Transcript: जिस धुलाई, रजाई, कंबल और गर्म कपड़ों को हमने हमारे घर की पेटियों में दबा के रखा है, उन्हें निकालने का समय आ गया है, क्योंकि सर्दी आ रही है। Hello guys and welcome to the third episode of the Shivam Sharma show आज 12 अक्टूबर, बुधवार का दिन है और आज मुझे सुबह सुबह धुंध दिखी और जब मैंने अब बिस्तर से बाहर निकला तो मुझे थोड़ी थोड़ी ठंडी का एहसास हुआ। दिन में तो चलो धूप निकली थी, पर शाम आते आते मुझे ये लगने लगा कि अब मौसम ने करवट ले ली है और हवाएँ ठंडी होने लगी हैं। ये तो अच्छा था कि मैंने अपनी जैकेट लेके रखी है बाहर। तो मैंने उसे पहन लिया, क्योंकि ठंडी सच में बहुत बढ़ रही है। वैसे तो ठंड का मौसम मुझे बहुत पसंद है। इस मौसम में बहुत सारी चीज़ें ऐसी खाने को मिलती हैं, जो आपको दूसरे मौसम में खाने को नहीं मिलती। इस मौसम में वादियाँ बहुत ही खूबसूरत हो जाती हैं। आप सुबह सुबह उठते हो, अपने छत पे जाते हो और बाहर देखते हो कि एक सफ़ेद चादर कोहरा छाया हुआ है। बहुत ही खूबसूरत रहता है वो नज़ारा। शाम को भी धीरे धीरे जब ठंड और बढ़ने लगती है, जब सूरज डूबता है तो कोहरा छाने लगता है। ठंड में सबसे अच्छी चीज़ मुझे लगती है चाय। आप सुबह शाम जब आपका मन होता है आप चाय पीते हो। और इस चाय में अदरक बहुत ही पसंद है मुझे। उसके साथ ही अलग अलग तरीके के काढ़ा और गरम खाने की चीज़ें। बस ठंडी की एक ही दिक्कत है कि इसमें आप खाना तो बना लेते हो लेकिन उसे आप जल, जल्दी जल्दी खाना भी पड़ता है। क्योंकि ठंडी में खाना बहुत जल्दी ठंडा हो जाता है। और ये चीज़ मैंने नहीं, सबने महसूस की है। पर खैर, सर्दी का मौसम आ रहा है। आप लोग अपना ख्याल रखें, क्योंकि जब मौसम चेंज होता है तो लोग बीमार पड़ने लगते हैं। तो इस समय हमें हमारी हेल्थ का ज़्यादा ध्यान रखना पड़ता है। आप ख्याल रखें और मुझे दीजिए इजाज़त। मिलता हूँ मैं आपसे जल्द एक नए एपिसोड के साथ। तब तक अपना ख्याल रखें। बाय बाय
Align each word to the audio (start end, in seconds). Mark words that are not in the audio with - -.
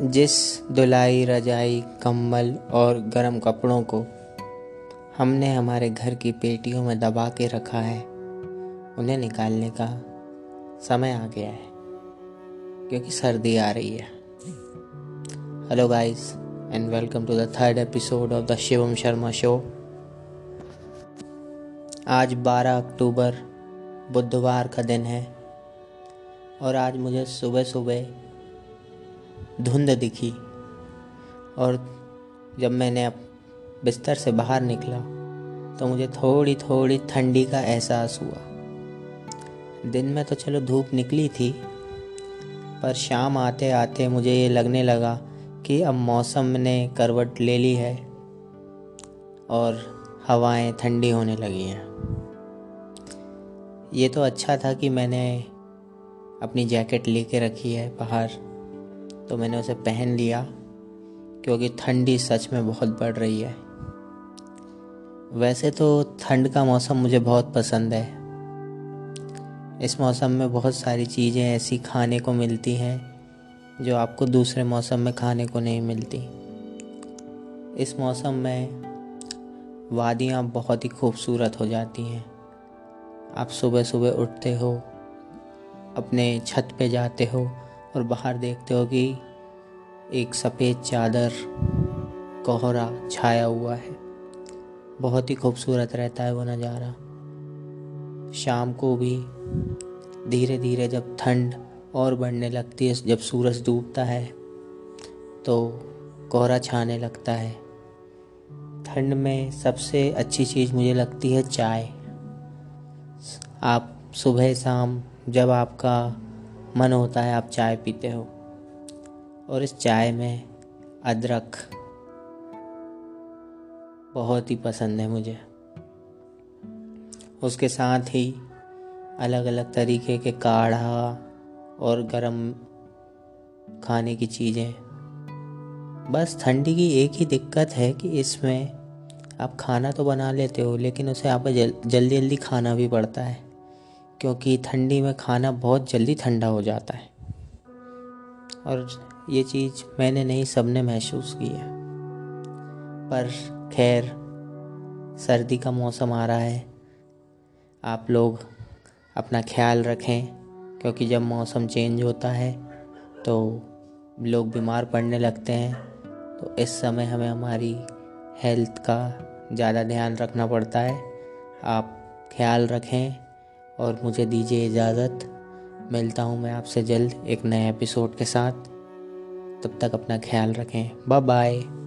जिस 0.00 0.62
धुलाई, 0.72 1.24
रजाई, 1.24 1.84
कंबल 2.02 2.54
और 2.72 3.00
गर्म 3.00 3.38
कपड़ों 3.38 3.82
को 3.82 4.06
हमने 5.18 5.54
हमारे 5.54 5.90
घर 5.90 6.14
की 6.14 6.32
पेटियों 6.32 6.82
में 6.82 7.00
दबा 7.00 7.28
के 7.28 7.46
रखा 7.46 7.78
है, 7.78 8.00
उन्हें 8.98 9.18
निकालने 9.18 9.70
का 9.70 9.86
समय 10.82 11.12
आ 11.12 11.26
गया 11.26 11.50
है, 11.50 11.66
क्योंकि 12.88 13.10
सर्दी 13.10 13.56
आ 13.56 13.70
रही 13.70 13.90
है। 13.90 14.06
Hello 15.68 15.88
guys 15.88 16.32
and 16.72 16.90
welcome 16.90 17.26
to 17.26 17.34
the 17.34 17.52
third 17.60 17.78
episode 17.78 18.32
of 18.32 18.44
the 18.44 18.56
Shivam 18.56 18.94
Sharma 18.94 19.30
show 19.30 19.56
आज 22.08 22.34
12 22.34 22.78
अक्टूबर, 22.78 23.34
बुधवार 24.12 24.68
का 24.68 24.82
दिन 24.82 25.02
है 25.02 25.36
और 26.62 26.76
आज 26.76 26.96
मुझे 26.96 27.24
सुबह 27.24 27.62
सुबह 27.62 28.23
धुंध 29.60 29.90
दिखी 29.90 30.30
और 31.58 31.78
जब 32.60 32.70
मैंने 32.70 33.04
अब 33.04 33.14
बिस्तर 33.84 34.14
से 34.14 34.32
बाहर 34.32 34.60
निकला 34.60 34.98
तो 35.78 35.86
मुझे 35.86 36.06
थोड़ी 36.06 36.54
थोड़ी 36.54 36.98
ठंडी 37.10 37.44
का 37.44 37.60
एहसास 37.60 38.18
हुआ। 38.22 39.90
दिन 39.90 40.06
में 40.06 40.24
तो 40.24 40.34
चलो 40.34 40.60
धूप 40.60 40.86
निकली 40.94 41.28
थी, 41.28 41.50
पर 42.82 42.92
शाम 42.92 43.38
आते 43.38 43.70
आते 43.70 44.08
मुझे 44.08 44.32
ये 44.32 44.48
लगने 44.48 44.82
लगा 44.82 45.18
कि 45.66 45.82
अब 45.82 45.94
मौसम 45.94 46.44
ने 46.44 46.90
करवट 46.96 47.40
ले 47.40 47.58
ली 47.58 47.74
है 47.74 47.94
और 49.50 49.78
हवाएँ 50.28 50.72
ठंडी 50.72 51.10
होने 51.10 51.36
लगी 51.36 51.62
हैं। 51.62 51.82
ये 53.94 54.08
तो 54.08 54.22
अच्छा 54.22 54.56
था 54.56 54.72
कि 54.72 54.88
मैंने 54.88 55.44
अपनी 56.42 56.64
जैकेट 56.64 57.08
लेके 57.08 57.38
रखी 57.38 57.72
है 57.74 57.88
बाहर। 57.96 58.30
तो 59.28 59.36
मैंने 59.36 59.60
उसे 59.60 59.74
पहन 59.74 60.08
लिया, 60.08 60.46
क्योंकि 61.44 61.68
ठंडी 61.68 62.18
सच 62.18 62.48
में 62.52 62.66
बहुत 62.66 62.88
बढ़ 63.00 63.16
रही 63.16 63.40
है। 63.40 63.54
वैसे 65.32 65.70
तो 65.70 66.16
ठंड 66.20 66.48
का 66.48 66.64
मौसम 66.64 66.96
मुझे 66.96 67.18
बहुत 67.18 67.52
पसंद 67.54 67.94
है। 67.94 68.04
इस 69.82 69.96
मौसम 70.00 70.30
में 70.30 70.52
बहुत 70.52 70.74
सारी 70.74 71.06
चीज़ें 71.06 71.42
ऐसी 71.44 71.78
खाने 71.78 72.18
को 72.18 72.32
मिलती 72.32 72.74
हैं, 72.74 73.00
जो 73.82 73.96
आपको 73.96 74.26
दूसरे 74.26 74.64
मौसम 74.64 75.00
में 75.00 75.14
खाने 75.14 75.46
को 75.46 75.60
नहीं 75.60 75.80
मिलती। 75.80 76.18
इस 77.82 77.94
मौसम 77.98 78.34
में 78.34 78.84
वादियाँ 79.92 80.44
बहुत 80.44 80.84
ही 80.84 80.88
खूबसूरत 80.88 81.60
हो 81.60 81.66
जाती 81.66 82.02
हैं। 82.02 82.24
आप 83.36 83.48
सुबह 83.48 83.82
सुबह 83.82 84.10
उठते 84.12 84.54
हो, 84.54 84.72
अपने 85.96 86.40
छत 86.46 86.68
पे 86.78 86.88
जाते 86.88 87.24
हो 87.24 87.44
और 87.96 88.02
बाहर 88.02 88.38
देखते 88.38 88.74
हो 88.74 88.86
कि 88.86 89.04
एक 90.12 90.34
सफ़ेद 90.34 90.80
चादर 90.80 91.32
कोहरा 92.46 92.90
छाया 93.10 93.44
हुआ 93.44 93.74
है। 93.74 93.96
बहुत 95.00 95.30
ही 95.30 95.34
खूबसूरत 95.34 95.94
रहता 95.96 96.24
है 96.24 96.34
वो 96.34 96.44
नज़ारा। 96.44 96.90
शाम 98.34 98.72
को 98.72 98.96
भी 98.96 99.16
धीरे 100.30 100.58
धीरे 100.58 100.88
जब 100.88 101.16
ठंड 101.16 101.54
और 101.94 102.14
बढ़ने 102.14 102.50
लगती 102.50 102.88
है, 102.88 102.94
जब 102.94 103.18
सूरज 103.18 103.64
डूबता 103.66 104.04
है 104.04 104.24
तो 105.44 105.56
कोहरा 106.32 106.58
छाने 106.58 106.98
लगता 106.98 107.32
है। 107.32 107.52
ठंड 108.84 109.14
में 109.14 109.50
सबसे 109.50 110.10
अच्छी 110.10 110.44
चीज़ 110.44 110.74
मुझे 110.74 110.94
लगती 110.94 111.32
है 111.32 111.42
चाय। 111.42 111.88
आप 113.62 114.12
सुबह 114.14 114.54
शाम 114.54 115.02
जब 115.28 115.50
आपका 115.50 115.96
मन 116.76 116.92
होता 116.92 117.20
है 117.20 117.34
आप 117.34 117.48
चाय 117.48 117.76
पीते 117.76 118.10
हो। 118.10 118.28
और 119.50 119.62
इस 119.62 119.78
चाय 119.78 120.12
में 120.12 120.48
अदरक 121.04 121.56
बहुत 124.14 124.50
ही 124.50 124.56
पसंद 124.56 125.00
है 125.00 125.08
मुझे। 125.08 125.38
उसके 127.42 127.68
साथ 127.68 128.00
ही 128.00 128.34
अलग 129.18 129.46
अलग 129.46 129.72
तरीके 129.72 130.18
के 130.18 130.32
काढ़ा 130.32 131.18
और 131.80 132.02
गरम 132.02 132.52
खाने 133.80 134.16
की 134.16 134.26
चीज़ें। 134.26 134.74
बस 136.10 136.38
ठंडी 136.42 136.74
की 136.74 136.90
एक 136.90 137.12
ही 137.12 137.26
दिक्कत 137.26 137.70
है 137.70 137.92
कि 137.92 138.08
इसमें 138.08 138.72
आप 139.40 139.56
खाना 139.60 139.90
तो 139.90 140.04
बना 140.04 140.32
लेते 140.32 140.62
हो 140.62 140.76
लेकिन 140.76 141.08
उसे 141.08 141.28
आप 141.28 141.48
जल, 141.48 141.74
जल्दी 141.86 142.20
जल्दी 142.20 142.36
खाना 142.36 142.74
भी 142.74 142.88
पड़ता 142.88 143.22
है। 143.22 143.43
क्योंकि 144.24 144.56
ठंडी 144.56 145.00
में 145.00 145.12
खाना 145.14 145.50
बहुत 145.52 145.90
जल्दी 145.90 146.14
ठंडा 146.14 146.46
हो 146.46 146.60
जाता 146.62 146.94
है। 146.94 147.08
और 148.66 148.86
ये 149.30 149.42
चीज़ 149.42 149.82
मैंने 149.98 150.24
नहीं, 150.24 150.44
सबने 150.44 150.82
महसूस 150.82 151.34
की 151.34 151.46
है। 151.46 151.66
पर 153.10 153.28
खैर, 153.72 154.04
सर्दी 155.18 155.56
का 155.58 155.70
मौसम 155.70 156.12
आ 156.12 156.24
रहा 156.26 156.36
है। 156.36 156.64
आप 157.82 158.06
लोग 158.10 158.38
अपना 159.16 159.42
ख्याल 159.42 159.82
रखें, 159.82 160.26
क्योंकि 160.78 161.06
जब 161.06 161.22
मौसम 161.22 161.66
चेंज 161.66 162.02
होता 162.02 162.28
है 162.28 162.52
तो 163.24 163.36
लोग 164.22 164.50
बीमार 164.50 164.84
पड़ने 164.84 165.18
लगते 165.18 165.52
हैं। 165.52 165.74
तो 166.38 166.54
इस 166.58 166.80
समय 166.80 167.04
हमें 167.04 167.28
हमारी 167.28 167.74
हेल्थ 168.38 168.78
का 168.78 168.98
ज़्यादा 169.52 169.82
ध्यान 169.82 170.16
रखना 170.16 170.46
पड़ता 170.46 170.80
है। 170.80 170.98
आप 171.64 171.96
ख्याल 172.36 172.66
रखें 172.66 173.23
और 173.78 174.00
मुझे 174.04 174.26
दीजिए 174.26 174.66
इजाज़त। 174.66 175.30
मिलता 175.92 176.22
हूँ 176.22 176.40
मैं 176.40 176.52
आपसे 176.52 176.82
जल्द 176.82 177.24
एक 177.26 177.44
नए 177.44 177.70
एपिसोड 177.70 178.16
के 178.16 178.24
साथ। 178.24 178.52
तब 179.62 179.78
तक 179.80 179.90
अपना 179.94 180.18
ख्याल 180.18 180.52
रखें। 180.52 180.90
बाय 181.08 181.20
बाय 181.20 181.83